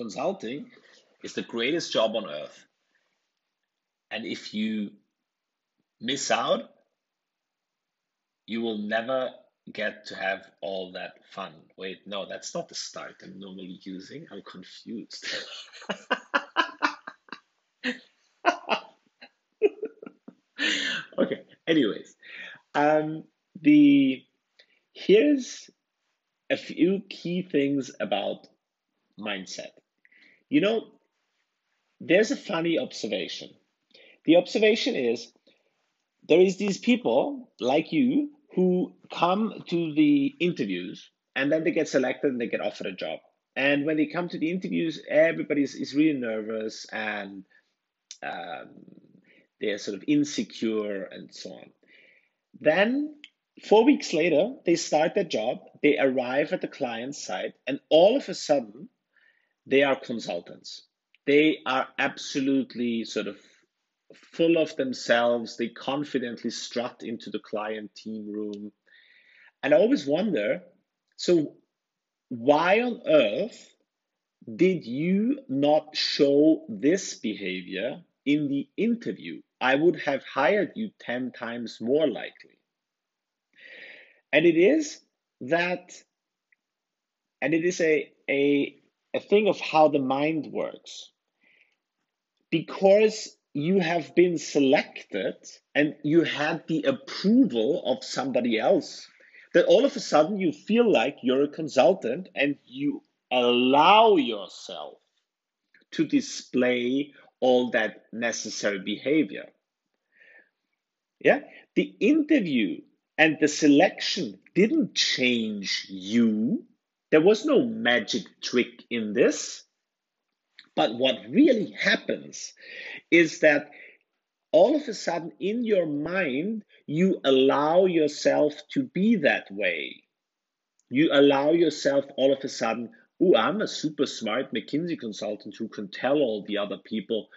consulting 0.00 0.70
is 1.22 1.34
the 1.34 1.42
greatest 1.42 1.92
job 1.92 2.16
on 2.16 2.24
earth. 2.26 2.64
And 4.10 4.24
if 4.24 4.54
you 4.54 4.92
miss 6.00 6.30
out, 6.30 6.70
you 8.46 8.62
will 8.62 8.78
never 8.78 9.28
get 9.70 10.06
to 10.06 10.14
have 10.16 10.46
all 10.62 10.92
that 10.92 11.12
fun. 11.32 11.52
Wait, 11.76 11.98
no, 12.06 12.26
that's 12.26 12.54
not 12.54 12.70
the 12.70 12.74
start 12.74 13.16
I'm 13.22 13.38
normally 13.38 13.78
using. 13.82 14.26
I'm 14.32 14.40
confused. 14.40 15.26
okay, 21.18 21.42
anyways, 21.68 22.16
um, 22.74 23.24
the 23.60 24.24
here's 24.94 25.68
a 26.48 26.56
few 26.56 27.02
key 27.10 27.42
things 27.42 27.90
about 28.00 28.46
mindset. 29.18 29.72
You 30.50 30.60
know, 30.60 30.84
there's 32.00 32.32
a 32.32 32.36
funny 32.36 32.78
observation. 32.78 33.50
The 34.26 34.36
observation 34.36 34.96
is 34.96 35.32
there 36.28 36.40
is 36.40 36.56
these 36.58 36.76
people 36.76 37.50
like 37.60 37.92
you 37.92 38.30
who 38.54 38.94
come 39.12 39.62
to 39.68 39.94
the 39.94 40.26
interviews 40.40 41.08
and 41.36 41.50
then 41.50 41.64
they 41.64 41.70
get 41.70 41.88
selected 41.88 42.32
and 42.32 42.40
they 42.40 42.48
get 42.48 42.60
offered 42.60 42.88
a 42.88 42.92
job. 42.92 43.20
And 43.56 43.86
when 43.86 43.96
they 43.96 44.06
come 44.06 44.28
to 44.28 44.38
the 44.38 44.50
interviews, 44.50 45.00
everybody 45.08 45.62
is, 45.62 45.94
really 45.94 46.18
nervous 46.18 46.86
and 46.92 47.44
um, 48.22 48.70
they're 49.60 49.78
sort 49.78 49.96
of 49.96 50.04
insecure 50.06 51.04
and 51.04 51.32
so 51.32 51.50
on. 51.50 51.70
Then, 52.60 53.14
four 53.68 53.84
weeks 53.84 54.12
later, 54.12 54.54
they 54.66 54.74
start 54.74 55.14
their 55.14 55.24
job, 55.24 55.58
they 55.82 55.98
arrive 55.98 56.52
at 56.52 56.60
the 56.60 56.68
client 56.68 57.14
site, 57.14 57.54
and 57.66 57.80
all 57.88 58.16
of 58.16 58.28
a 58.28 58.34
sudden, 58.34 58.88
they 59.66 59.82
are 59.82 59.96
consultants. 59.96 60.82
They 61.26 61.58
are 61.66 61.88
absolutely 61.98 63.04
sort 63.04 63.26
of 63.26 63.38
full 64.14 64.58
of 64.58 64.74
themselves. 64.76 65.56
They 65.56 65.68
confidently 65.68 66.50
strut 66.50 67.02
into 67.02 67.30
the 67.30 67.38
client 67.38 67.94
team 67.94 68.30
room. 68.30 68.72
And 69.62 69.74
I 69.74 69.76
always 69.76 70.06
wonder 70.06 70.62
so, 71.20 71.56
why 72.30 72.80
on 72.80 73.02
earth 73.06 73.74
did 74.56 74.86
you 74.86 75.40
not 75.50 75.94
show 75.94 76.64
this 76.66 77.14
behavior 77.16 78.02
in 78.24 78.48
the 78.48 78.66
interview? 78.78 79.42
I 79.60 79.74
would 79.74 80.00
have 80.00 80.24
hired 80.24 80.72
you 80.76 80.90
10 81.00 81.32
times 81.32 81.78
more 81.78 82.06
likely. 82.06 82.58
And 84.32 84.46
it 84.46 84.56
is 84.56 85.02
that, 85.42 85.92
and 87.42 87.52
it 87.52 87.66
is 87.66 87.82
a, 87.82 88.10
a, 88.30 88.79
a 89.14 89.20
thing 89.20 89.48
of 89.48 89.60
how 89.60 89.88
the 89.88 89.98
mind 89.98 90.46
works. 90.52 91.10
Because 92.50 93.36
you 93.52 93.80
have 93.80 94.14
been 94.14 94.38
selected 94.38 95.36
and 95.74 95.96
you 96.02 96.22
had 96.22 96.64
the 96.68 96.84
approval 96.84 97.82
of 97.84 98.04
somebody 98.04 98.58
else, 98.58 99.08
that 99.54 99.66
all 99.66 99.84
of 99.84 99.96
a 99.96 100.00
sudden 100.00 100.38
you 100.38 100.52
feel 100.52 100.90
like 100.90 101.18
you're 101.22 101.42
a 101.42 101.48
consultant 101.48 102.28
and 102.34 102.56
you 102.64 103.02
allow 103.30 104.16
yourself 104.16 104.98
to 105.92 106.06
display 106.06 107.12
all 107.40 107.70
that 107.70 108.04
necessary 108.12 108.78
behavior. 108.78 109.46
Yeah, 111.18 111.40
the 111.74 111.94
interview 112.00 112.80
and 113.18 113.38
the 113.40 113.48
selection 113.48 114.38
didn't 114.54 114.94
change 114.94 115.86
you. 115.90 116.64
There 117.10 117.20
was 117.20 117.44
no 117.44 117.62
magic 117.64 118.24
trick 118.40 118.84
in 118.90 119.12
this. 119.12 119.64
But 120.76 120.94
what 120.94 121.28
really 121.28 121.72
happens 121.72 122.54
is 123.10 123.40
that 123.40 123.70
all 124.52 124.76
of 124.76 124.88
a 124.88 124.94
sudden 124.94 125.32
in 125.40 125.64
your 125.64 125.86
mind, 125.86 126.64
you 126.86 127.20
allow 127.24 127.86
yourself 127.86 128.54
to 128.72 128.84
be 128.84 129.16
that 129.16 129.50
way. 129.50 130.02
You 130.88 131.10
allow 131.12 131.50
yourself 131.50 132.04
all 132.16 132.32
of 132.32 132.42
a 132.42 132.48
sudden, 132.48 132.90
oh, 133.20 133.36
I'm 133.36 133.60
a 133.60 133.68
super 133.68 134.06
smart 134.06 134.52
McKinsey 134.52 134.98
consultant 134.98 135.56
who 135.58 135.68
can 135.68 135.88
tell 135.88 136.16
all 136.18 136.44
the 136.46 136.58
other 136.58 136.78
people 136.78 137.28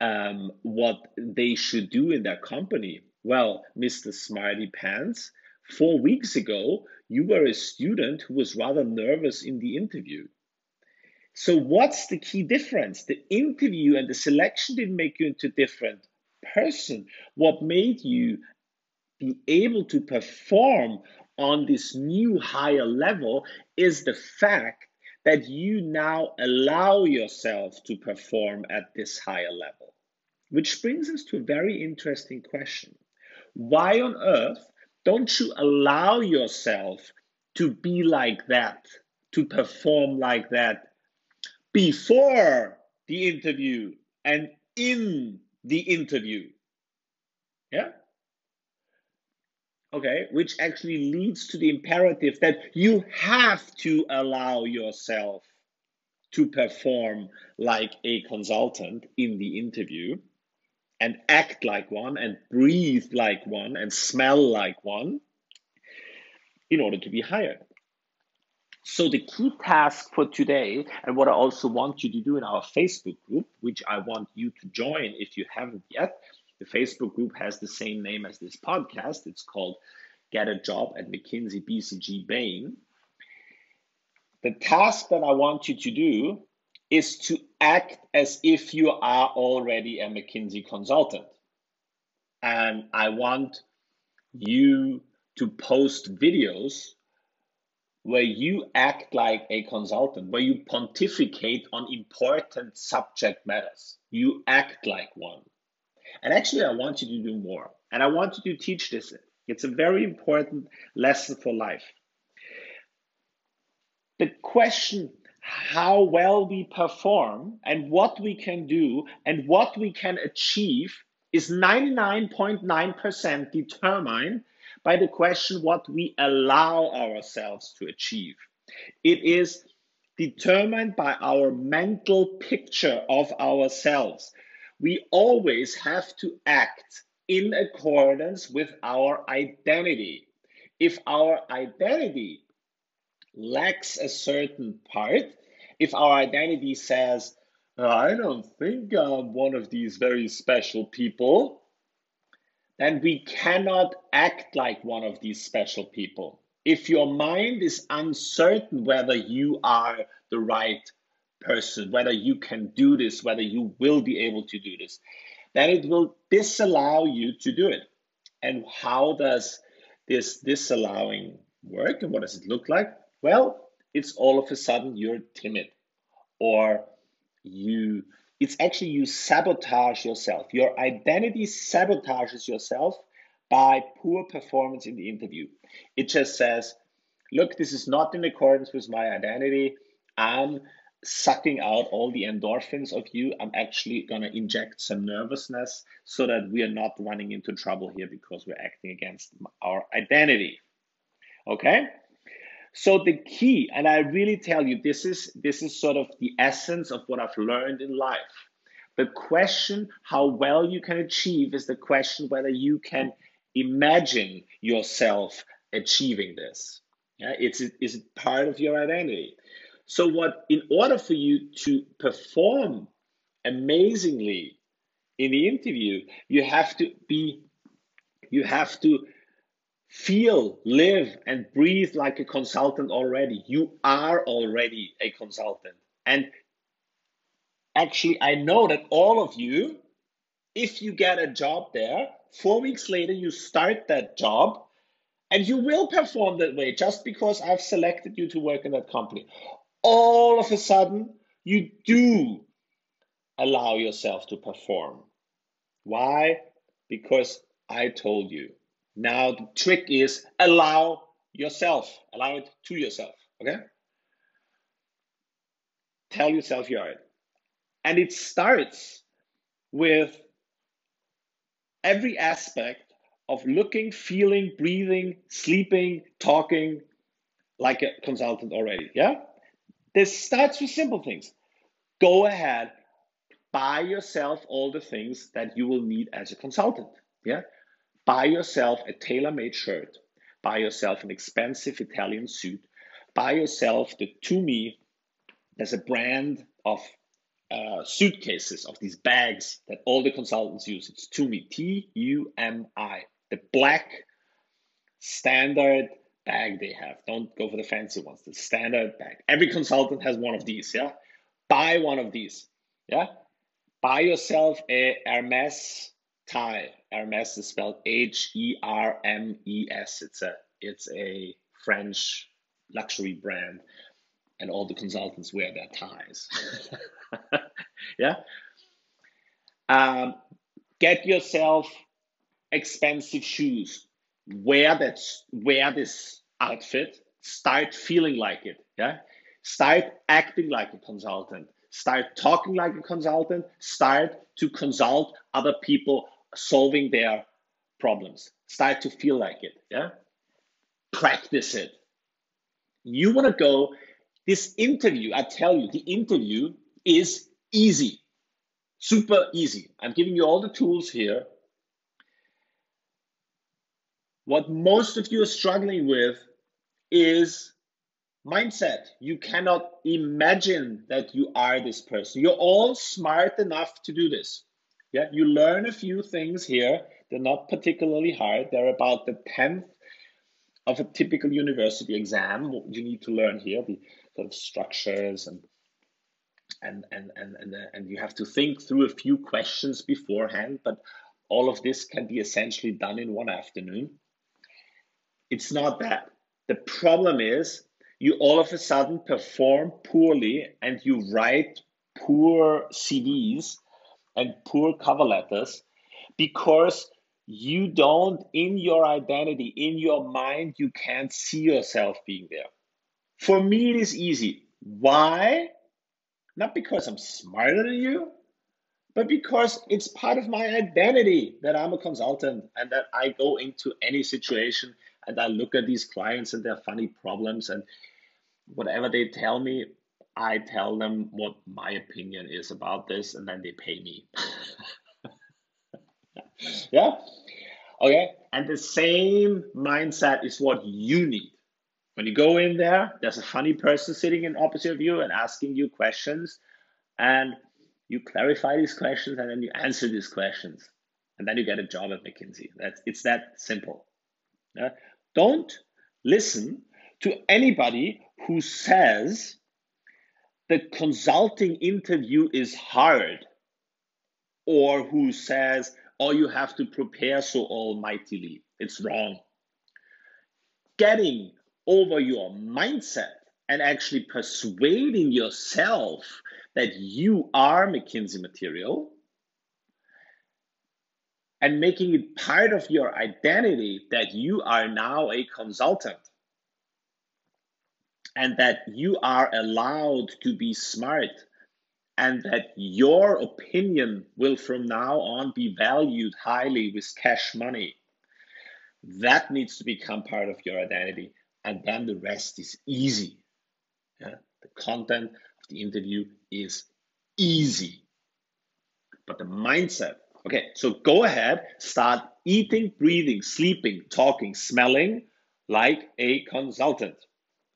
um, 0.00 0.52
what 0.62 0.98
they 1.16 1.54
should 1.54 1.90
do 1.90 2.10
in 2.10 2.22
their 2.22 2.38
company. 2.38 3.02
Well, 3.24 3.64
Mr. 3.76 4.12
Smarty 4.14 4.70
Pants, 4.74 5.30
four 5.68 5.98
weeks 5.98 6.36
ago, 6.36 6.84
you 7.08 7.26
were 7.26 7.46
a 7.46 7.54
student 7.54 8.22
who 8.22 8.34
was 8.34 8.56
rather 8.56 8.84
nervous 8.84 9.44
in 9.44 9.58
the 9.58 9.76
interview. 9.76 10.26
So, 11.34 11.56
what's 11.56 12.08
the 12.08 12.18
key 12.18 12.42
difference? 12.42 13.04
The 13.04 13.22
interview 13.30 13.96
and 13.96 14.08
the 14.08 14.14
selection 14.14 14.76
didn't 14.76 14.96
make 14.96 15.20
you 15.20 15.28
into 15.28 15.46
a 15.48 15.50
different 15.50 16.06
person. 16.54 17.06
What 17.34 17.62
made 17.62 18.00
you 18.00 18.38
be 19.20 19.36
able 19.46 19.84
to 19.86 20.00
perform 20.00 20.98
on 21.36 21.66
this 21.66 21.94
new 21.94 22.38
higher 22.40 22.86
level 22.86 23.44
is 23.76 24.04
the 24.04 24.14
fact 24.14 24.86
that 25.24 25.48
you 25.48 25.80
now 25.80 26.34
allow 26.40 27.04
yourself 27.04 27.82
to 27.84 27.96
perform 27.96 28.64
at 28.70 28.94
this 28.96 29.18
higher 29.18 29.52
level. 29.52 29.94
Which 30.50 30.80
brings 30.82 31.10
us 31.10 31.24
to 31.24 31.36
a 31.36 31.40
very 31.40 31.84
interesting 31.84 32.42
question. 32.42 32.94
Why 33.54 34.00
on 34.00 34.16
earth 34.16 34.64
don't 35.08 35.40
you 35.40 35.54
allow 35.56 36.20
yourself 36.20 37.00
to 37.54 37.70
be 37.70 38.02
like 38.02 38.46
that, 38.48 38.84
to 39.32 39.46
perform 39.46 40.18
like 40.18 40.50
that 40.50 40.88
before 41.72 42.76
the 43.06 43.26
interview 43.26 43.94
and 44.26 44.50
in 44.76 45.40
the 45.64 45.78
interview. 45.78 46.50
Yeah? 47.72 47.88
Okay, 49.94 50.26
which 50.30 50.56
actually 50.60 51.10
leads 51.10 51.46
to 51.48 51.56
the 51.56 51.70
imperative 51.70 52.38
that 52.40 52.58
you 52.74 53.02
have 53.10 53.74
to 53.76 54.04
allow 54.10 54.64
yourself 54.64 55.42
to 56.32 56.50
perform 56.50 57.30
like 57.56 57.92
a 58.04 58.20
consultant 58.24 59.06
in 59.16 59.38
the 59.38 59.58
interview 59.58 60.18
and 61.00 61.16
act 61.28 61.64
like 61.64 61.90
one 61.90 62.18
and 62.18 62.38
breathe 62.50 63.12
like 63.12 63.46
one 63.46 63.76
and 63.76 63.92
smell 63.92 64.50
like 64.50 64.84
one 64.84 65.20
in 66.70 66.80
order 66.80 66.98
to 66.98 67.10
be 67.10 67.20
hired. 67.20 67.58
So 68.82 69.08
the 69.08 69.18
key 69.18 69.52
task 69.62 70.14
for 70.14 70.26
today, 70.26 70.86
and 71.04 71.14
what 71.14 71.28
I 71.28 71.32
also 71.32 71.68
want 71.68 72.02
you 72.02 72.12
to 72.12 72.20
do 72.22 72.36
in 72.36 72.42
our 72.42 72.62
Facebook 72.62 73.18
group, 73.26 73.46
which 73.60 73.82
I 73.86 73.98
want 73.98 74.28
you 74.34 74.50
to 74.50 74.66
join 74.68 75.14
if 75.18 75.36
you 75.36 75.44
haven't 75.54 75.84
yet, 75.90 76.18
the 76.58 76.64
Facebook 76.64 77.14
group 77.14 77.36
has 77.36 77.60
the 77.60 77.68
same 77.68 78.02
name 78.02 78.24
as 78.24 78.38
this 78.38 78.56
podcast. 78.56 79.26
It's 79.26 79.42
called 79.42 79.76
Get 80.32 80.48
a 80.48 80.58
Job 80.58 80.94
at 80.98 81.10
McKinsey 81.10 81.62
BCG 81.68 82.26
Bain. 82.26 82.78
The 84.42 84.54
task 84.54 85.10
that 85.10 85.22
I 85.22 85.32
want 85.32 85.68
you 85.68 85.76
to 85.76 85.90
do 85.90 86.42
is 86.90 87.18
to 87.18 87.38
act 87.60 87.98
as 88.14 88.40
if 88.42 88.72
you 88.74 88.90
are 88.90 89.28
already 89.28 90.00
a 90.00 90.08
McKinsey 90.08 90.66
consultant. 90.66 91.26
And 92.42 92.84
I 92.92 93.10
want 93.10 93.58
you 94.32 95.02
to 95.38 95.48
post 95.48 96.14
videos 96.14 96.84
where 98.04 98.22
you 98.22 98.64
act 98.74 99.14
like 99.14 99.46
a 99.50 99.64
consultant, 99.64 100.30
where 100.30 100.40
you 100.40 100.64
pontificate 100.66 101.66
on 101.72 101.92
important 101.92 102.78
subject 102.78 103.46
matters. 103.46 103.98
You 104.10 104.42
act 104.46 104.86
like 104.86 105.10
one. 105.14 105.42
And 106.22 106.32
actually, 106.32 106.64
I 106.64 106.72
want 106.72 107.02
you 107.02 107.08
to 107.08 107.28
do 107.28 107.36
more. 107.36 107.70
And 107.92 108.02
I 108.02 108.06
want 108.06 108.38
you 108.44 108.56
to 108.56 108.62
teach 108.62 108.90
this. 108.90 109.12
It's 109.46 109.64
a 109.64 109.68
very 109.68 110.04
important 110.04 110.68
lesson 110.96 111.36
for 111.36 111.52
life. 111.52 111.84
The 114.18 114.30
question 114.42 115.10
how 115.48 116.02
well 116.02 116.46
we 116.46 116.64
perform 116.64 117.58
and 117.64 117.90
what 117.90 118.20
we 118.20 118.34
can 118.34 118.66
do 118.66 119.06
and 119.24 119.48
what 119.48 119.78
we 119.78 119.92
can 119.92 120.18
achieve 120.18 120.94
is 121.32 121.50
99.9% 121.50 123.50
determined 123.50 124.42
by 124.84 124.96
the 124.96 125.08
question 125.08 125.62
what 125.62 125.88
we 125.88 126.14
allow 126.18 126.90
ourselves 126.90 127.74
to 127.78 127.86
achieve. 127.86 128.34
It 129.02 129.24
is 129.24 129.64
determined 130.18 130.96
by 130.96 131.16
our 131.18 131.50
mental 131.50 132.26
picture 132.26 133.02
of 133.08 133.32
ourselves. 133.40 134.30
We 134.80 135.06
always 135.10 135.74
have 135.76 136.14
to 136.18 136.38
act 136.44 137.04
in 137.26 137.54
accordance 137.54 138.50
with 138.50 138.68
our 138.82 139.24
identity. 139.30 140.28
If 140.78 140.98
our 141.06 141.40
identity 141.50 142.42
lacks 143.34 143.98
a 143.98 144.08
certain 144.08 144.78
part, 144.92 145.24
if 145.78 145.94
our 145.94 146.12
identity 146.12 146.74
says, 146.74 147.34
uh, 147.78 147.86
I 147.86 148.14
don't 148.14 148.44
think 148.58 148.92
I'm 148.94 149.32
one 149.32 149.54
of 149.54 149.70
these 149.70 149.96
very 149.96 150.28
special 150.28 150.86
people, 150.86 151.62
then 152.78 153.00
we 153.02 153.20
cannot 153.20 153.94
act 154.12 154.56
like 154.56 154.84
one 154.84 155.04
of 155.04 155.20
these 155.20 155.44
special 155.44 155.84
people. 155.84 156.40
If 156.64 156.88
your 156.88 157.12
mind 157.12 157.62
is 157.62 157.86
uncertain 157.90 158.84
whether 158.84 159.14
you 159.14 159.60
are 159.62 159.98
the 160.30 160.38
right 160.38 160.90
person, 161.40 161.90
whether 161.90 162.12
you 162.12 162.36
can 162.36 162.72
do 162.74 162.96
this, 162.96 163.22
whether 163.22 163.42
you 163.42 163.74
will 163.78 164.02
be 164.02 164.26
able 164.26 164.46
to 164.46 164.58
do 164.58 164.76
this, 164.76 164.98
then 165.54 165.70
it 165.70 165.88
will 165.88 166.16
disallow 166.30 167.06
you 167.06 167.32
to 167.40 167.52
do 167.52 167.68
it. 167.68 167.82
And 168.42 168.64
how 168.72 169.16
does 169.18 169.60
this 170.06 170.38
disallowing 170.38 171.38
work 171.64 172.02
and 172.02 172.12
what 172.12 172.22
does 172.22 172.36
it 172.36 172.48
look 172.48 172.68
like? 172.68 172.92
Well, 173.22 173.67
it's 173.94 174.14
all 174.16 174.38
of 174.38 174.50
a 174.50 174.56
sudden 174.56 174.96
you're 174.96 175.20
timid 175.34 175.68
or 176.38 176.84
you 177.42 178.04
it's 178.40 178.56
actually 178.60 178.90
you 178.90 179.04
sabotage 179.04 180.04
yourself. 180.04 180.46
Your 180.52 180.78
identity 180.78 181.44
sabotages 181.44 182.46
yourself 182.46 182.96
by 183.50 183.82
poor 184.00 184.24
performance 184.24 184.86
in 184.86 184.94
the 184.94 185.08
interview. 185.08 185.48
It 185.96 186.08
just 186.08 186.36
says, 186.36 186.74
look, 187.32 187.56
this 187.56 187.72
is 187.72 187.88
not 187.88 188.14
in 188.14 188.24
accordance 188.24 188.72
with 188.72 188.88
my 188.88 189.10
identity. 189.10 189.74
I'm 190.16 190.60
sucking 191.04 191.60
out 191.60 191.86
all 191.90 192.12
the 192.12 192.24
endorphins 192.24 192.92
of 192.92 193.06
you. 193.12 193.32
I'm 193.40 193.52
actually 193.54 194.02
going 194.02 194.22
to 194.22 194.36
inject 194.36 194.80
some 194.80 195.04
nervousness 195.04 195.84
so 196.04 196.26
that 196.26 196.48
we 196.52 196.62
are 196.62 196.70
not 196.70 196.92
running 196.98 197.32
into 197.32 197.52
trouble 197.52 197.92
here 197.96 198.08
because 198.08 198.44
we're 198.46 198.64
acting 198.64 198.90
against 198.92 199.30
our 199.62 199.84
identity. 199.94 200.60
Okay? 201.46 201.86
So 202.74 203.02
the 203.04 203.16
key, 203.16 203.70
and 203.74 203.88
I 203.88 203.98
really 203.98 204.36
tell 204.36 204.64
you, 204.64 204.80
this 204.82 205.04
is 205.04 205.32
this 205.34 205.62
is 205.62 205.80
sort 205.80 205.96
of 205.96 206.06
the 206.20 206.32
essence 206.38 206.90
of 206.90 207.02
what 207.06 207.20
I've 207.20 207.36
learned 207.36 207.80
in 207.80 207.96
life. 207.96 208.18
The 208.96 209.06
question 209.06 209.88
how 210.02 210.26
well 210.26 210.64
you 210.64 210.80
can 210.80 210.98
achieve 210.98 211.54
is 211.54 211.66
the 211.66 211.76
question 211.76 212.28
whether 212.28 212.48
you 212.48 212.78
can 212.78 213.12
imagine 213.54 214.44
yourself 214.60 215.44
achieving 215.72 216.34
this. 216.36 216.80
Yeah, 217.18 217.34
it's 217.38 217.60
is 217.60 217.96
it 217.96 218.14
part 218.14 218.48
of 218.48 218.60
your 218.60 218.80
identity. 218.80 219.34
So 219.86 220.06
what 220.06 220.44
in 220.48 220.62
order 220.70 220.98
for 220.98 221.14
you 221.14 221.50
to 221.64 221.82
perform 221.98 222.88
amazingly 223.44 224.58
in 225.16 225.30
the 225.30 225.48
interview, 225.48 226.02
you 226.28 226.44
have 226.44 226.76
to 226.76 226.92
be 227.08 227.42
you 228.30 228.44
have 228.44 228.78
to 228.80 229.06
feel, 229.88 230.58
live, 230.64 231.16
and 231.26 231.46
breathe 231.54 231.94
like 231.94 232.20
a 232.20 232.24
consultant 232.24 232.90
already. 232.90 233.42
You 233.46 233.72
are 233.82 234.24
already 234.24 234.94
a 235.00 235.10
consultant. 235.10 235.74
And 236.06 236.30
actually, 237.74 238.20
I 238.20 238.34
know 238.36 238.68
that 238.68 238.84
all 238.90 239.22
of 239.22 239.34
you, 239.34 239.76
if 240.54 240.82
you 240.82 240.92
get 240.92 241.18
a 241.18 241.26
job 241.26 241.72
there, 241.72 242.08
four 242.32 242.60
weeks 242.60 242.88
later, 242.88 243.12
you 243.12 243.30
start 243.30 243.88
that 243.88 244.18
job 244.18 244.62
and 245.30 245.46
you 245.46 245.58
will 245.58 245.88
perform 245.88 246.38
that 246.38 246.56
way 246.56 246.74
just 246.74 247.04
because 247.04 247.40
I've 247.40 247.60
selected 247.60 248.16
you 248.16 248.28
to 248.30 248.40
work 248.40 248.64
in 248.64 248.72
that 248.72 248.90
company. 248.90 249.26
All 249.82 250.40
of 250.40 250.50
a 250.50 250.56
sudden, 250.56 251.14
you 251.44 251.70
do 251.86 252.40
allow 253.38 253.76
yourself 253.76 254.26
to 254.28 254.36
perform. 254.36 255.00
Why? 255.84 256.40
Because 256.88 257.40
I 257.68 257.88
told 257.88 258.30
you. 258.30 258.50
Now 258.98 259.30
the 259.30 259.48
trick 259.54 259.84
is 259.88 260.26
allow 260.40 261.04
yourself, 261.32 261.88
allow 262.12 262.38
it 262.38 262.50
to 262.64 262.74
yourself. 262.74 263.14
Okay? 263.40 263.58
Tell 266.10 266.28
yourself 266.28 266.68
you 266.68 266.80
are 266.80 266.90
it. 266.90 267.00
And 267.84 267.96
it 267.96 268.12
starts 268.12 269.04
with 269.70 270.20
every 271.84 272.18
aspect 272.18 272.92
of 273.28 273.46
looking, 273.46 273.92
feeling, 273.92 274.50
breathing, 274.58 275.18
sleeping, 275.28 276.02
talking 276.18 276.80
like 277.60 277.82
a 277.82 277.90
consultant 278.02 278.52
already. 278.52 278.90
Yeah? 278.96 279.20
This 279.94 280.18
starts 280.18 280.60
with 280.60 280.70
simple 280.70 281.04
things. 281.04 281.30
Go 282.00 282.26
ahead, 282.26 282.72
buy 283.52 283.80
yourself 283.80 284.44
all 284.48 284.72
the 284.72 284.80
things 284.80 285.30
that 285.34 285.56
you 285.56 285.68
will 285.68 285.82
need 285.82 286.08
as 286.12 286.32
a 286.32 286.36
consultant. 286.36 286.88
Yeah? 287.24 287.42
Buy 288.08 288.24
yourself 288.24 288.80
a 288.88 288.94
tailor 288.94 289.30
made 289.30 289.54
shirt, 289.54 289.98
buy 290.42 290.56
yourself 290.56 291.04
an 291.04 291.10
expensive 291.10 291.78
Italian 291.78 292.26
suit, 292.26 292.62
buy 293.14 293.32
yourself 293.32 293.92
the 293.98 294.14
Tumi. 294.24 294.78
There's 295.58 295.74
a 295.74 295.84
brand 295.92 296.42
of 296.64 296.80
uh, 297.50 297.84
suitcases, 297.84 298.64
of 298.64 298.78
these 298.80 298.96
bags 298.96 299.60
that 299.68 299.80
all 299.84 300.02
the 300.02 300.10
consultants 300.10 300.66
use. 300.66 300.88
It's 300.88 301.06
Tumi, 301.06 301.50
T 301.50 301.90
U 301.92 302.32
M 302.38 302.68
I, 302.74 303.02
the 303.30 303.40
black 303.52 303.90
standard 305.00 305.88
bag 306.24 306.60
they 306.60 306.72
have. 306.80 306.96
Don't 307.06 307.28
go 307.36 307.50
for 307.50 307.58
the 307.58 307.62
fancy 307.62 308.00
ones, 308.00 308.22
the 308.24 308.32
standard 308.32 308.92
bag. 308.98 309.16
Every 309.28 309.48
consultant 309.48 310.02
has 310.04 310.16
one 310.16 310.34
of 310.34 310.46
these, 310.46 310.72
yeah? 310.74 310.92
Buy 311.50 311.76
one 311.76 311.98
of 311.98 312.12
these, 312.12 312.48
yeah? 312.88 313.08
Buy 313.82 314.00
yourself 314.00 314.58
a 314.70 314.96
Hermes 315.04 315.90
tie. 316.28 316.70
Hermes 316.92 317.36
is 317.38 317.48
spelled 317.48 317.76
H 317.86 318.30
E 318.34 318.56
R 318.62 318.98
M 319.04 319.36
E 319.44 319.68
S. 319.70 320.02
It's 320.02 320.22
a 320.22 320.34
it's 320.60 320.88
a 320.92 321.34
French 321.64 322.30
luxury 322.74 323.14
brand, 323.14 323.60
and 324.40 324.50
all 324.50 324.66
the 324.66 324.74
consultants 324.74 325.32
wear 325.32 325.52
their 325.52 325.68
ties. 325.74 326.28
yeah. 327.98 328.16
Um, 329.68 330.14
get 330.78 331.06
yourself 331.06 331.70
expensive 332.52 333.24
shoes. 333.24 333.86
Wear 334.26 334.78
that. 334.78 334.98
Wear 335.32 335.72
this 335.72 336.22
outfit. 336.40 336.98
Start 337.20 337.74
feeling 337.74 338.16
like 338.16 338.40
it. 338.44 338.64
Yeah. 338.76 338.98
Start 339.42 339.84
acting 340.08 340.50
like 340.50 340.72
a 340.74 340.78
consultant. 340.78 341.48
Start 341.70 342.16
talking 342.16 342.54
like 342.54 342.74
a 342.74 342.82
consultant. 342.82 343.44
Start 343.58 344.16
to 344.36 344.48
consult 344.50 345.16
other 345.34 345.54
people 345.62 346.08
solving 346.34 346.90
their 346.90 347.24
problems. 347.80 348.30
Start 348.46 348.82
to 348.82 348.90
feel 348.90 349.18
like 349.18 349.38
it. 349.42 349.52
Yeah. 349.70 349.90
Practice 350.92 351.54
it. 351.54 351.72
You 352.84 353.14
want 353.14 353.26
to 353.26 353.32
go. 353.32 353.74
This 354.26 354.54
interview, 354.58 355.12
I 355.14 355.22
tell 355.22 355.56
you, 355.56 355.70
the 355.70 355.78
interview 355.78 356.52
is 356.84 357.28
easy, 357.52 358.00
super 358.78 359.28
easy. 359.32 359.70
I'm 359.80 359.92
giving 359.92 360.14
you 360.14 360.24
all 360.24 360.40
the 360.40 360.50
tools 360.50 360.90
here. 360.90 361.24
What 364.26 364.50
most 364.50 364.98
of 364.98 365.10
you 365.10 365.22
are 365.22 365.26
struggling 365.26 365.86
with 365.86 366.18
is 366.90 367.54
mindset. 368.26 368.86
You 369.00 369.16
cannot 369.16 369.70
imagine 369.84 370.84
that 370.88 371.14
you 371.14 371.32
are 371.34 371.60
this 371.60 371.80
person. 371.80 372.20
You're 372.20 372.32
all 372.32 372.74
smart 372.74 373.38
enough 373.38 373.82
to 373.84 373.92
do 373.92 374.10
this. 374.10 374.44
Yeah, 374.92 375.06
you 375.12 375.26
learn 375.26 375.66
a 375.66 375.72
few 375.72 376.02
things 376.02 376.44
here. 376.44 376.80
They're 377.10 377.20
not 377.20 377.48
particularly 377.48 378.12
hard. 378.12 378.48
They're 378.50 378.74
about 378.74 379.06
the 379.06 379.18
tenth 379.34 379.64
of 380.66 380.80
a 380.80 380.84
typical 380.84 381.32
university 381.32 381.94
exam. 381.94 382.50
What 382.50 382.74
you 382.74 382.84
need 382.84 383.02
to 383.02 383.10
learn 383.10 383.38
here, 383.38 383.62
the 383.66 383.78
sort 384.16 384.26
of 384.26 384.34
structures 384.34 385.26
and 385.26 385.40
and 386.62 386.84
and 386.90 387.10
and 387.16 387.36
and, 387.38 387.54
uh, 387.54 387.66
and 387.74 387.88
you 387.88 388.00
have 388.00 388.14
to 388.16 388.24
think 388.24 388.62
through 388.62 388.86
a 388.86 388.88
few 388.88 389.18
questions 389.18 389.82
beforehand. 389.82 390.60
But 390.64 390.78
all 391.28 391.50
of 391.50 391.62
this 391.62 391.84
can 391.84 392.06
be 392.06 392.18
essentially 392.18 392.72
done 392.72 392.98
in 392.98 393.12
one 393.12 393.28
afternoon. 393.28 393.90
It's 395.30 395.52
not 395.52 395.80
that. 395.80 396.10
The 396.48 396.54
problem 396.54 397.20
is 397.20 397.62
you 397.98 398.16
all 398.20 398.40
of 398.40 398.52
a 398.52 398.58
sudden 398.58 399.00
perform 399.06 399.72
poorly 399.84 400.46
and 400.62 400.80
you 400.82 401.12
write 401.12 401.60
poor 401.98 402.64
CVs 402.72 403.56
and 404.18 404.34
poor 404.44 404.76
cover 404.76 405.04
letters 405.04 405.62
because 406.16 406.90
you 407.26 407.68
don't, 407.68 408.24
in 408.32 408.58
your 408.58 408.84
identity, 408.84 409.52
in 409.56 409.78
your 409.78 410.10
mind, 410.10 410.56
you 410.58 410.70
can't 410.72 411.12
see 411.12 411.40
yourself 411.40 411.96
being 412.06 412.26
there. 412.30 412.50
For 413.18 413.40
me, 413.40 413.70
it 413.70 413.76
is 413.76 413.96
easy. 413.96 414.48
Why? 414.60 415.50
Not 416.36 416.54
because 416.54 416.88
I'm 416.88 416.98
smarter 416.98 417.62
than 417.62 417.74
you, 417.74 418.10
but 418.94 419.06
because 419.06 419.60
it's 419.68 419.88
part 419.88 420.18
of 420.18 420.28
my 420.28 420.46
identity 420.46 421.36
that 421.42 421.54
I'm 421.54 421.72
a 421.72 421.78
consultant 421.78 422.44
and 422.56 422.70
that 422.70 422.86
I 422.92 423.10
go 423.10 423.36
into 423.36 423.72
any 423.82 424.02
situation 424.02 424.74
and 425.06 425.20
I 425.20 425.28
look 425.28 425.54
at 425.54 425.66
these 425.66 425.84
clients 425.84 426.34
and 426.34 426.42
their 426.42 426.56
funny 426.66 426.88
problems 427.02 427.50
and 427.50 427.62
whatever 428.54 428.88
they 428.88 429.08
tell 429.08 429.38
me, 429.38 429.66
I 430.18 430.38
tell 430.38 430.76
them 430.76 431.08
what 431.12 431.36
my 431.46 431.70
opinion 431.70 432.28
is 432.30 432.50
about 432.50 432.88
this, 432.88 433.14
and 433.14 433.26
then 433.26 433.40
they 433.42 433.52
pay 433.52 433.80
me. 433.80 434.08
yeah? 436.72 436.96
Okay? 437.80 438.08
And 438.32 438.48
the 438.48 438.56
same 438.56 439.44
mindset 439.54 440.24
is 440.24 440.40
what 440.40 440.64
you 440.64 441.06
need. 441.06 441.30
When 441.94 442.06
you 442.06 442.14
go 442.14 442.38
in 442.38 442.56
there, 442.56 442.98
there's 443.00 443.18
a 443.18 443.22
funny 443.22 443.54
person 443.54 443.94
sitting 443.94 444.24
in 444.24 444.36
opposite 444.36 444.72
of 444.72 444.80
you 444.80 445.00
and 445.00 445.12
asking 445.12 445.56
you 445.56 445.70
questions, 445.70 446.38
and 446.98 447.34
you 447.88 448.00
clarify 448.00 448.56
these 448.56 448.74
questions 448.74 449.18
and 449.18 449.30
then 449.30 449.42
you 449.42 449.50
answer 449.54 449.88
these 449.88 450.08
questions. 450.08 450.68
And 451.18 451.26
then 451.26 451.36
you 451.36 451.44
get 451.44 451.58
a 451.58 451.66
job 451.66 451.90
at 451.92 452.04
McKinsey. 452.04 452.50
That's 452.56 452.80
it's 452.86 453.02
that 453.02 453.32
simple. 453.36 453.86
Yeah? 454.54 454.70
Don't 455.14 455.52
listen 456.04 456.62
to 457.00 457.14
anybody 457.28 458.00
who 458.26 458.40
says 458.40 459.37
the 460.48 460.60
consulting 460.72 461.56
interview 461.56 462.28
is 462.32 462.54
hard 462.54 463.26
or 464.46 464.82
who 464.82 465.12
says, 465.12 465.74
oh, 466.00 466.10
you 466.10 466.28
have 466.28 466.56
to 466.56 466.64
prepare 466.64 467.20
so 467.20 467.40
almightily. 467.40 468.42
It's 468.58 468.80
wrong. 468.80 469.18
Getting 470.78 471.32
over 471.66 472.00
your 472.00 472.30
mindset 472.30 473.12
and 473.48 473.60
actually 473.60 474.06
persuading 474.10 475.12
yourself 475.12 476.04
that 476.54 476.76
you 476.76 477.28
are 477.34 477.66
McKinsey 477.66 478.20
material 478.20 478.90
and 481.40 481.60
making 481.60 481.94
it 481.94 482.16
part 482.16 482.52
of 482.52 482.68
your 482.70 482.94
identity 482.96 483.82
that 483.90 484.14
you 484.14 484.42
are 484.42 484.66
now 484.66 485.10
a 485.10 485.24
consultant 485.24 485.98
and 488.18 488.36
that 488.38 488.62
you 488.66 488.98
are 489.00 489.30
allowed 489.32 490.08
to 490.24 490.36
be 490.36 490.52
smart 490.52 491.12
and 491.96 492.20
that 492.24 492.52
your 492.56 493.22
opinion 493.22 494.04
will 494.16 494.36
from 494.36 494.66
now 494.66 494.98
on 494.98 495.32
be 495.36 495.54
valued 495.56 496.12
highly 496.20 496.72
with 496.74 496.92
cash 497.00 497.36
money. 497.36 497.76
That 498.82 499.30
needs 499.30 499.58
to 499.58 499.64
become 499.64 500.02
part 500.02 500.28
of 500.28 500.36
your 500.44 500.58
identity, 500.58 501.12
and 501.44 501.62
then 501.64 501.86
the 501.86 501.94
rest 501.94 502.40
is 502.40 502.58
easy. 502.66 503.18
Yeah? 504.00 504.16
The 504.42 504.48
content 504.60 505.12
of 505.12 505.48
the 505.48 505.62
interview 505.62 506.06
is 506.32 506.64
easy, 507.16 507.84
but 509.06 509.18
the 509.18 509.24
mindset. 509.24 509.94
Okay, 510.26 510.48
so 510.56 510.74
go 510.74 511.04
ahead, 511.04 511.46
start 511.58 512.02
eating, 512.24 512.72
breathing, 512.80 513.22
sleeping, 513.22 513.82
talking, 513.90 514.34
smelling 514.34 515.06
like 515.48 515.88
a 515.98 516.24
consultant. 516.24 516.96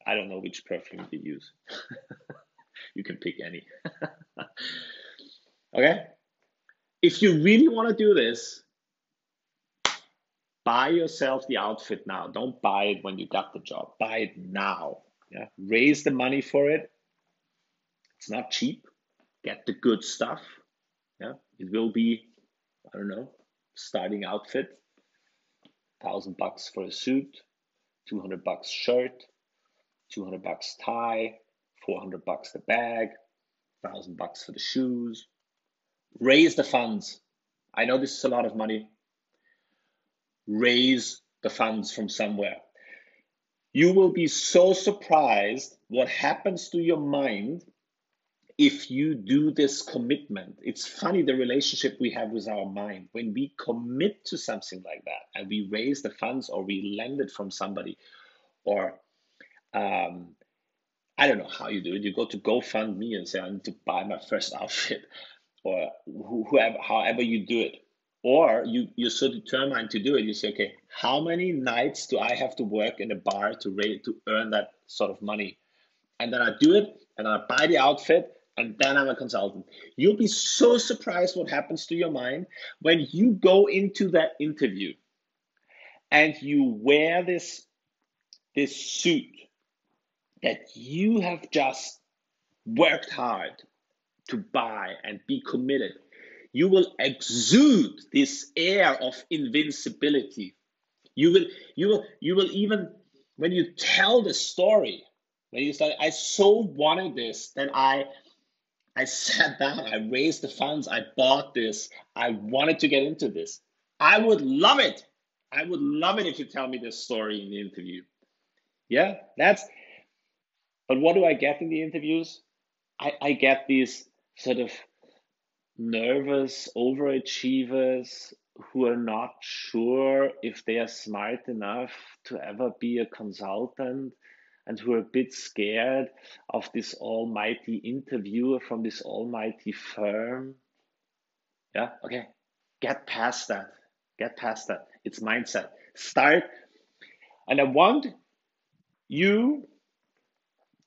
I 0.06 0.14
don't 0.14 0.28
know 0.28 0.40
which 0.40 0.64
perfume 0.64 1.06
to 1.10 1.16
use. 1.16 1.52
you 2.94 3.04
can 3.04 3.16
pick 3.16 3.36
any. 3.44 3.64
okay? 5.76 6.04
If 7.00 7.22
you 7.22 7.42
really 7.42 7.68
want 7.68 7.88
to 7.88 7.94
do 7.94 8.14
this, 8.14 8.62
buy 10.64 10.88
yourself 10.88 11.44
the 11.48 11.56
outfit 11.56 12.04
now. 12.06 12.28
Don't 12.28 12.60
buy 12.62 12.84
it 12.84 12.98
when 13.02 13.18
you 13.18 13.26
got 13.28 13.52
the 13.52 13.60
job. 13.60 13.92
Buy 13.98 14.18
it 14.18 14.32
now. 14.36 14.98
Yeah? 15.30 15.46
Raise 15.58 16.04
the 16.04 16.10
money 16.10 16.40
for 16.40 16.70
it. 16.70 16.90
It's 18.18 18.30
not 18.30 18.50
cheap. 18.50 18.86
Get 19.44 19.66
the 19.66 19.72
good 19.72 20.04
stuff. 20.04 20.40
Yeah? 21.20 21.32
It 21.58 21.70
will 21.70 21.90
be, 21.92 22.28
I 22.94 22.98
don't 22.98 23.08
know, 23.08 23.30
starting 23.74 24.24
outfit. 24.24 24.78
Thousand 26.02 26.36
bucks 26.36 26.70
for 26.72 26.84
a 26.84 26.92
suit, 26.92 27.36
200 28.08 28.42
bucks 28.42 28.68
shirt, 28.68 29.22
200 30.12 30.42
bucks 30.42 30.76
tie, 30.84 31.38
400 31.86 32.24
bucks 32.24 32.52
the 32.52 32.60
bag, 32.60 33.08
1000 33.82 34.16
bucks 34.16 34.44
for 34.44 34.52
the 34.52 34.58
shoes. 34.58 35.26
Raise 36.20 36.54
the 36.54 36.64
funds. 36.64 37.20
I 37.74 37.84
know 37.84 37.98
this 37.98 38.16
is 38.16 38.24
a 38.24 38.28
lot 38.28 38.46
of 38.46 38.54
money. 38.54 38.88
Raise 40.46 41.20
the 41.42 41.50
funds 41.50 41.92
from 41.92 42.08
somewhere. 42.08 42.56
You 43.72 43.94
will 43.94 44.12
be 44.12 44.28
so 44.28 44.74
surprised 44.74 45.76
what 45.88 46.08
happens 46.08 46.68
to 46.70 46.78
your 46.78 47.00
mind 47.00 47.64
if 48.58 48.90
you 48.90 49.14
do 49.14 49.50
this 49.50 49.80
commitment. 49.82 50.58
It's 50.62 50.86
funny 50.86 51.22
the 51.22 51.34
relationship 51.34 51.96
we 51.98 52.10
have 52.10 52.30
with 52.30 52.48
our 52.48 52.66
mind. 52.66 53.08
When 53.12 53.32
we 53.32 53.54
commit 53.58 54.24
to 54.26 54.36
something 54.36 54.82
like 54.84 55.04
that 55.06 55.22
and 55.34 55.48
we 55.48 55.68
raise 55.70 56.02
the 56.02 56.10
funds 56.10 56.50
or 56.50 56.62
we 56.62 56.94
lend 56.98 57.20
it 57.20 57.30
from 57.30 57.50
somebody 57.50 57.96
or 58.64 59.00
um, 59.74 60.34
I 61.18 61.28
don't 61.28 61.38
know 61.38 61.48
how 61.48 61.68
you 61.68 61.82
do 61.82 61.94
it. 61.94 62.02
You 62.02 62.14
go 62.14 62.26
to 62.26 62.38
GoFundMe 62.38 63.16
and 63.16 63.28
say, 63.28 63.40
I 63.40 63.50
need 63.50 63.64
to 63.64 63.74
buy 63.86 64.04
my 64.04 64.18
first 64.18 64.54
outfit, 64.54 65.02
or 65.64 65.90
whoever, 66.06 66.78
however 66.80 67.22
you 67.22 67.46
do 67.46 67.60
it. 67.60 67.76
Or 68.24 68.64
you, 68.64 68.88
you're 68.94 69.10
so 69.10 69.32
determined 69.32 69.90
to 69.90 69.98
do 69.98 70.14
it, 70.16 70.22
you 70.22 70.32
say, 70.32 70.52
okay, 70.52 70.74
how 70.88 71.20
many 71.20 71.50
nights 71.50 72.06
do 72.06 72.20
I 72.20 72.34
have 72.34 72.54
to 72.56 72.64
work 72.64 73.00
in 73.00 73.10
a 73.10 73.16
bar 73.16 73.54
to 73.54 74.00
to 74.04 74.16
earn 74.28 74.50
that 74.50 74.70
sort 74.86 75.10
of 75.10 75.20
money? 75.20 75.58
And 76.20 76.32
then 76.32 76.40
I 76.40 76.50
do 76.60 76.74
it, 76.74 76.86
and 77.18 77.26
I 77.26 77.40
buy 77.48 77.66
the 77.66 77.78
outfit, 77.78 78.32
and 78.56 78.76
then 78.78 78.96
I'm 78.96 79.08
a 79.08 79.16
consultant. 79.16 79.66
You'll 79.96 80.16
be 80.16 80.28
so 80.28 80.78
surprised 80.78 81.36
what 81.36 81.50
happens 81.50 81.86
to 81.86 81.96
your 81.96 82.10
mind 82.10 82.46
when 82.80 83.06
you 83.10 83.32
go 83.32 83.66
into 83.66 84.10
that 84.10 84.32
interview 84.38 84.92
and 86.10 86.34
you 86.40 86.78
wear 86.78 87.24
this, 87.24 87.66
this 88.54 88.76
suit 88.76 89.24
that 90.42 90.68
you 90.74 91.20
have 91.20 91.50
just 91.50 92.00
worked 92.66 93.10
hard 93.10 93.52
to 94.28 94.36
buy 94.38 94.94
and 95.04 95.20
be 95.26 95.42
committed, 95.48 95.92
you 96.52 96.68
will 96.68 96.94
exude 96.98 98.00
this 98.12 98.50
air 98.56 98.94
of 99.02 99.14
invincibility. 99.30 100.54
You 101.14 101.32
will, 101.32 101.46
you 101.74 101.88
will, 101.88 102.04
you 102.20 102.36
will 102.36 102.50
even 102.50 102.90
when 103.36 103.52
you 103.52 103.72
tell 103.72 104.22
the 104.22 104.34
story, 104.34 105.04
when 105.50 105.62
you 105.62 105.72
say, 105.72 105.94
I 105.98 106.10
so 106.10 106.50
wanted 106.50 107.16
this 107.16 107.50
that 107.56 107.70
I 107.74 108.06
I 108.94 109.04
sat 109.04 109.58
down, 109.58 109.80
I 109.80 110.08
raised 110.10 110.42
the 110.42 110.48
funds, 110.48 110.86
I 110.86 111.00
bought 111.16 111.54
this, 111.54 111.88
I 112.14 112.30
wanted 112.30 112.80
to 112.80 112.88
get 112.88 113.02
into 113.04 113.28
this. 113.28 113.60
I 113.98 114.18
would 114.18 114.42
love 114.42 114.80
it. 114.80 115.06
I 115.50 115.64
would 115.64 115.80
love 115.80 116.18
it 116.18 116.26
if 116.26 116.38
you 116.38 116.44
tell 116.44 116.68
me 116.68 116.78
this 116.78 116.98
story 116.98 117.42
in 117.42 117.50
the 117.50 117.60
interview. 117.60 118.02
Yeah, 118.88 119.16
that's 119.38 119.64
but 120.92 121.00
what 121.00 121.14
do 121.14 121.24
I 121.24 121.32
get 121.32 121.62
in 121.62 121.70
the 121.70 121.80
interviews? 121.80 122.42
I, 123.00 123.12
I 123.22 123.32
get 123.32 123.64
these 123.66 124.04
sort 124.36 124.58
of 124.58 124.70
nervous 125.78 126.68
overachievers 126.76 128.34
who 128.58 128.84
are 128.88 128.98
not 128.98 129.30
sure 129.40 130.32
if 130.42 130.66
they 130.66 130.76
are 130.76 130.88
smart 130.88 131.48
enough 131.48 131.92
to 132.24 132.36
ever 132.36 132.72
be 132.78 132.98
a 132.98 133.06
consultant 133.06 134.12
and 134.66 134.78
who 134.78 134.92
are 134.92 134.98
a 134.98 135.14
bit 135.14 135.32
scared 135.32 136.08
of 136.50 136.68
this 136.74 136.92
almighty 136.92 137.76
interviewer 137.76 138.60
from 138.60 138.82
this 138.82 139.00
almighty 139.00 139.72
firm. 139.72 140.56
Yeah, 141.74 141.88
okay. 142.04 142.24
Get 142.82 143.06
past 143.06 143.48
that. 143.48 143.68
Get 144.18 144.36
past 144.36 144.68
that. 144.68 144.88
It's 145.06 145.20
mindset. 145.20 145.68
Start. 145.94 146.44
And 147.48 147.62
I 147.62 147.64
want 147.64 148.08
you 149.08 149.68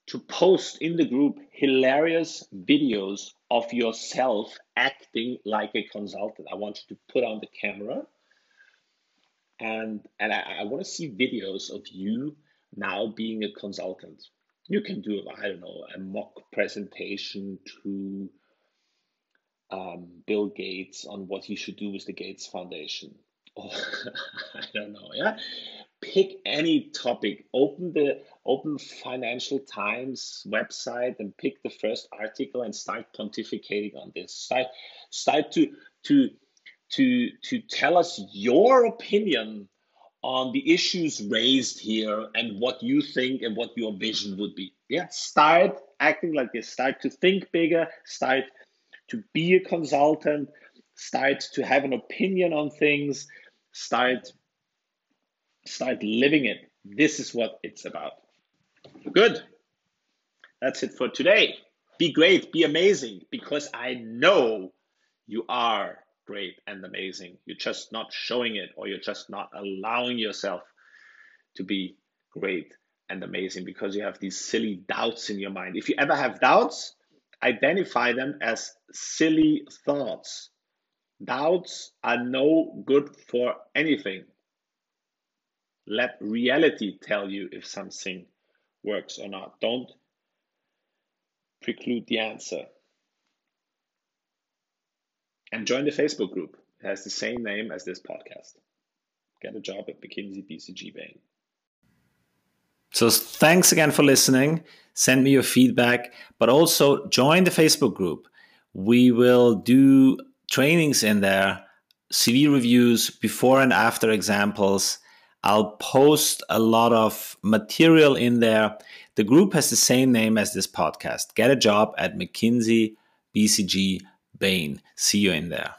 to 0.08 0.20
post 0.20 0.78
in 0.82 0.98
the 0.98 1.06
group 1.06 1.40
hilarious 1.52 2.48
videos 2.54 3.32
of 3.50 3.72
yourself 3.74 4.56
acting 4.76 5.38
like 5.46 5.72
a 5.76 5.84
consultant. 5.84 6.48
I 6.52 6.56
want 6.56 6.80
you 6.88 6.96
to 6.96 7.02
put 7.12 7.24
on 7.24 7.40
the 7.40 7.48
camera 7.60 8.04
and 9.60 10.06
and 10.20 10.34
I, 10.34 10.58
I 10.60 10.64
want 10.66 10.84
to 10.84 10.90
see 10.90 11.10
videos 11.10 11.72
of 11.72 11.88
you 11.88 12.36
now 12.76 13.14
being 13.16 13.44
a 13.44 13.52
consultant. 13.52 14.24
You 14.68 14.82
can 14.82 15.02
do 15.02 15.22
I 15.36 15.48
don't 15.48 15.62
know 15.62 15.86
a 15.96 16.00
mock 16.00 16.52
presentation 16.52 17.60
to 17.84 18.30
um, 19.72 20.08
Bill 20.28 20.48
Gates 20.48 21.06
on 21.06 21.28
what 21.28 21.44
he 21.46 21.56
should 21.56 21.78
do 21.78 21.92
with 21.92 22.06
the 22.06 22.14
Gates 22.14 22.48
Foundation. 22.48 23.16
Oh, 23.58 23.72
I 24.54 24.64
don't 24.74 24.92
know. 24.94 25.12
Yeah, 25.14 25.38
pick 26.14 26.40
any 26.46 26.90
topic. 26.90 27.46
Open 27.54 27.92
the 27.94 28.22
open 28.46 28.78
financial 28.78 29.60
times 29.60 30.46
website 30.48 31.16
and 31.20 31.36
pick 31.38 31.62
the 31.64 31.70
first 31.70 32.08
article 32.12 32.62
and 32.62 32.76
start 32.76 33.06
pontificating 33.18 33.96
on 33.96 34.12
this. 34.16 34.34
Start 34.34 34.68
start 35.10 35.52
to 35.54 35.72
to 36.04 36.30
to 36.92 37.30
to 37.44 37.60
tell 37.62 37.98
us 37.98 38.22
your 38.32 38.86
opinion 38.86 39.68
on 40.22 40.52
the 40.54 40.74
issues 40.74 41.24
raised 41.30 41.80
here 41.80 42.28
and 42.34 42.60
what 42.60 42.82
you 42.82 43.02
think 43.02 43.42
and 43.42 43.56
what 43.56 43.70
your 43.76 43.94
vision 43.98 44.38
would 44.38 44.56
be. 44.56 44.74
Yeah 44.90 45.08
start 45.10 45.80
acting 46.00 46.34
like 46.34 46.52
this. 46.54 46.70
Start 46.70 47.02
to 47.02 47.10
think 47.10 47.52
bigger. 47.52 47.88
Start 48.06 48.44
to 49.10 49.24
be 49.34 49.56
a 49.56 49.60
consultant. 49.60 50.50
Start 50.96 51.44
to 51.54 51.66
have 51.66 51.84
an 51.84 51.94
opinion 51.94 52.54
on 52.54 52.70
things. 52.70 53.28
Start 53.74 54.32
Start 55.68 56.04
living 56.04 56.46
it. 56.46 56.72
This 56.84 57.20
is 57.20 57.34
what 57.34 57.60
it's 57.64 57.86
about. 57.86 58.14
Good. 59.14 59.42
That's 60.62 60.84
it 60.84 60.94
for 60.94 61.10
today. 61.10 61.56
Be 61.98 62.12
great, 62.12 62.52
be 62.52 62.64
amazing, 62.64 63.22
because 63.32 63.70
I 63.74 63.96
know 63.96 64.74
you 65.28 65.46
are 65.50 66.00
great 66.28 66.56
and 66.68 66.84
amazing. 66.84 67.38
You're 67.46 67.58
just 67.58 67.92
not 67.92 68.12
showing 68.12 68.58
it, 68.58 68.72
or 68.76 68.88
you're 68.88 69.00
just 69.00 69.30
not 69.30 69.50
allowing 69.56 70.20
yourself 70.20 70.62
to 71.56 71.64
be 71.64 71.98
great 72.32 72.74
and 73.10 73.24
amazing 73.24 73.66
because 73.66 73.96
you 73.96 74.04
have 74.04 74.20
these 74.20 74.38
silly 74.38 74.82
doubts 74.88 75.30
in 75.30 75.40
your 75.40 75.52
mind. 75.52 75.78
If 75.78 75.90
you 75.90 75.96
ever 75.98 76.16
have 76.16 76.40
doubts, 76.40 76.96
identify 77.42 78.14
them 78.14 78.40
as 78.42 78.74
silly 78.92 79.68
thoughts. 79.86 80.50
Doubts 81.24 81.92
are 82.04 82.24
no 82.24 82.84
good 82.86 83.16
for 83.30 83.56
anything. 83.74 84.26
Let 85.88 86.18
reality 86.20 86.98
tell 87.02 87.30
you 87.30 87.50
if 87.52 87.66
something 87.66 88.26
works 88.84 89.20
or 89.20 89.28
not. 89.28 89.60
Don't 89.62 89.92
preclude 91.62 92.08
the 92.08 92.20
answer. 92.20 92.66
And 95.52 95.68
join 95.68 95.86
the 95.86 95.92
Facebook 95.92 96.32
group. 96.32 96.58
It 96.82 96.88
has 96.88 97.04
the 97.04 97.10
same 97.10 97.44
name 97.44 97.72
as 97.72 97.86
this 97.86 98.00
podcast. 98.00 98.56
Get 99.42 99.56
a 99.56 99.60
job 99.60 99.86
at 99.88 100.02
McKinsey 100.02 100.46
BCG 100.50 100.94
Bain. 100.94 101.20
So 102.92 103.10
thanks 103.10 103.72
again 103.72 103.92
for 103.92 104.04
listening. 104.04 104.64
Send 104.94 105.24
me 105.24 105.32
your 105.32 105.44
feedback, 105.44 106.14
but 106.40 106.50
also 106.50 107.08
join 107.08 107.44
the 107.44 107.52
Facebook 107.52 107.94
group. 107.94 108.28
We 108.74 109.12
will 109.12 109.56
do 109.56 110.18
trainings 110.50 111.04
in 111.04 111.22
there, 111.22 111.64
CV 112.14 112.52
reviews, 112.52 113.10
before 113.10 113.62
and 113.62 113.74
after 113.74 114.10
examples. 114.10 115.00
I'll 115.46 115.78
post 115.78 116.42
a 116.50 116.60
lot 116.60 116.92
of 116.92 117.38
material 117.44 118.16
in 118.16 118.40
there. 118.40 118.78
The 119.14 119.24
group 119.24 119.54
has 119.54 119.70
the 119.70 119.76
same 119.76 120.12
name 120.12 120.40
as 120.40 120.54
this 120.54 120.66
podcast. 120.66 121.36
Get 121.36 121.52
a 121.52 121.56
job 121.56 121.94
at 122.00 122.18
McKinsey 122.18 122.96
BCG 123.36 124.02
Bain. 124.38 124.82
See 124.96 125.20
you 125.20 125.32
in 125.32 125.50
there. 125.50 125.76